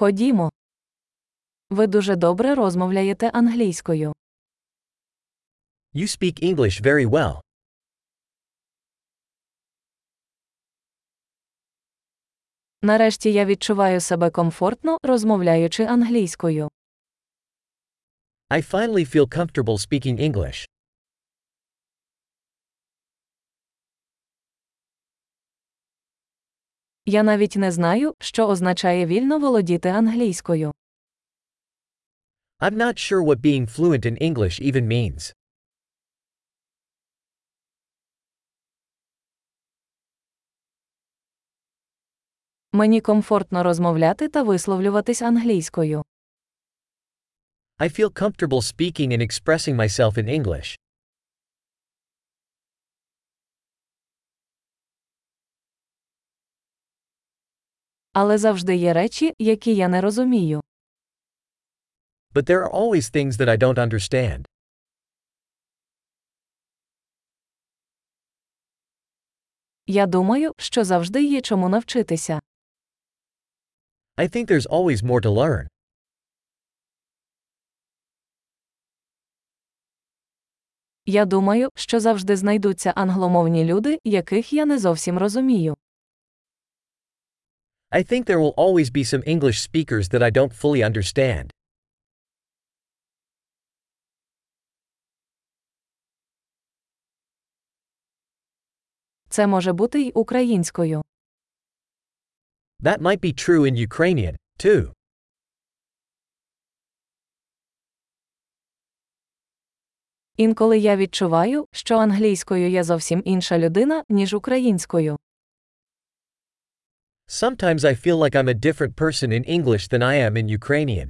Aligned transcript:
Ходімо. 0.00 0.50
Ви 1.70 1.86
дуже 1.86 2.16
добре 2.16 2.54
розмовляєте 2.54 3.28
англійською. 3.28 4.12
You 5.94 6.02
speak 6.02 6.54
English 6.54 6.82
very 6.82 7.06
well. 7.06 7.40
Нарешті 12.82 13.32
я 13.32 13.44
відчуваю 13.44 14.00
себе 14.00 14.30
комфортно, 14.30 14.98
розмовляючи 15.02 15.84
англійською. 15.84 16.68
I 18.50 18.70
finally 18.70 19.16
feel 19.16 19.36
comfortable 19.36 19.78
speaking 19.88 20.20
English. 20.30 20.68
Я 27.10 27.22
навіть 27.22 27.56
не 27.56 27.72
знаю, 27.72 28.14
що 28.20 28.48
означає 28.48 29.06
вільно 29.06 29.38
володіти 29.38 29.88
англійською. 29.88 30.72
I'm 32.60 32.76
not 32.76 32.94
sure 32.98 33.24
what 33.24 33.40
being 33.40 33.66
fluent 33.78 34.06
in 34.06 34.22
English 34.22 34.60
even 34.72 34.86
means. 34.86 35.34
Мені 42.72 43.00
комфортно 43.00 43.62
розмовляти 43.62 44.28
та 44.28 44.42
висловлюватись 44.42 45.22
англійською. 45.22 46.02
I 47.78 48.00
feel 48.00 48.22
comfortable 48.22 48.62
speaking 48.62 49.08
and 49.12 49.22
expressing 49.22 49.76
myself 49.76 50.12
in 50.18 50.28
English. 50.28 50.79
Але 58.12 58.38
завжди 58.38 58.76
є 58.76 58.92
речі, 58.92 59.34
які 59.38 59.74
я 59.74 59.88
не 59.88 60.00
розумію. 60.00 60.60
But 62.34 62.44
there 62.44 62.62
are 62.62 62.72
always 62.72 63.10
things 63.16 63.32
that 63.32 63.48
I 63.48 63.58
don't 63.58 63.78
understand. 63.78 64.44
Я 69.86 70.06
думаю, 70.06 70.52
що 70.58 70.84
завжди 70.84 71.24
є 71.24 71.40
чому 71.40 71.68
навчитися. 71.68 72.40
I 74.16 74.36
think 74.36 74.46
there's 74.50 74.68
always 74.68 75.02
more 75.02 75.20
to 75.22 75.30
learn. 75.30 75.66
Я 81.06 81.24
думаю, 81.24 81.68
що 81.74 82.00
завжди 82.00 82.36
знайдуться 82.36 82.92
англомовні 82.96 83.64
люди, 83.64 83.98
яких 84.04 84.52
я 84.52 84.66
не 84.66 84.78
зовсім 84.78 85.18
розумію. 85.18 85.76
I 87.92 88.02
think 88.04 88.26
there 88.26 88.38
will 88.38 88.54
always 88.56 88.88
be 88.88 89.02
some 89.02 89.22
English 89.26 89.60
speakers 89.60 90.08
that 90.10 90.22
I 90.22 90.30
don't 90.30 90.52
fully 90.52 90.82
understand. 90.84 91.50
Це 99.28 99.46
може 99.46 99.72
бути 99.72 100.00
й 100.00 100.12
українською. 100.14 101.02
That 102.82 102.98
might 102.98 103.20
be 103.20 103.32
true 103.48 103.60
in 103.60 103.88
Ukrainian, 103.88 104.36
too. 104.64 104.92
Інколи 110.36 110.78
я 110.78 110.96
відчуваю, 110.96 111.66
що 111.72 111.96
англійською 111.98 112.70
я 112.70 112.84
зовсім 112.84 113.22
інша 113.24 113.58
людина, 113.58 114.04
ніж 114.08 114.34
українською. 114.34 115.16
Sometimes 117.29 117.83
I 117.83 117.95
feel 117.95 118.17
like 118.17 118.35
I'm 118.35 118.47
a 118.47 118.53
different 118.53 118.95
person 118.95 119.31
in 119.31 119.43
English 119.43 119.87
than 119.87 120.03
I 120.03 120.15
am 120.15 120.37
in 120.37 120.47
Ukrainian. 120.47 121.09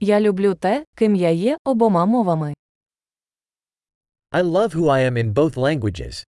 Я 0.00 0.20
люблю 0.20 0.54
те, 0.54 0.84
ким 0.96 1.14
я 1.14 1.30
є 1.30 1.56
обома 1.64 2.04
мовами. 2.04 2.54
I 4.32 4.42
love 4.42 4.74
who 4.74 4.88
I 4.88 5.00
am 5.00 5.16
in 5.16 5.32
both 5.32 5.56
languages. 5.56 6.24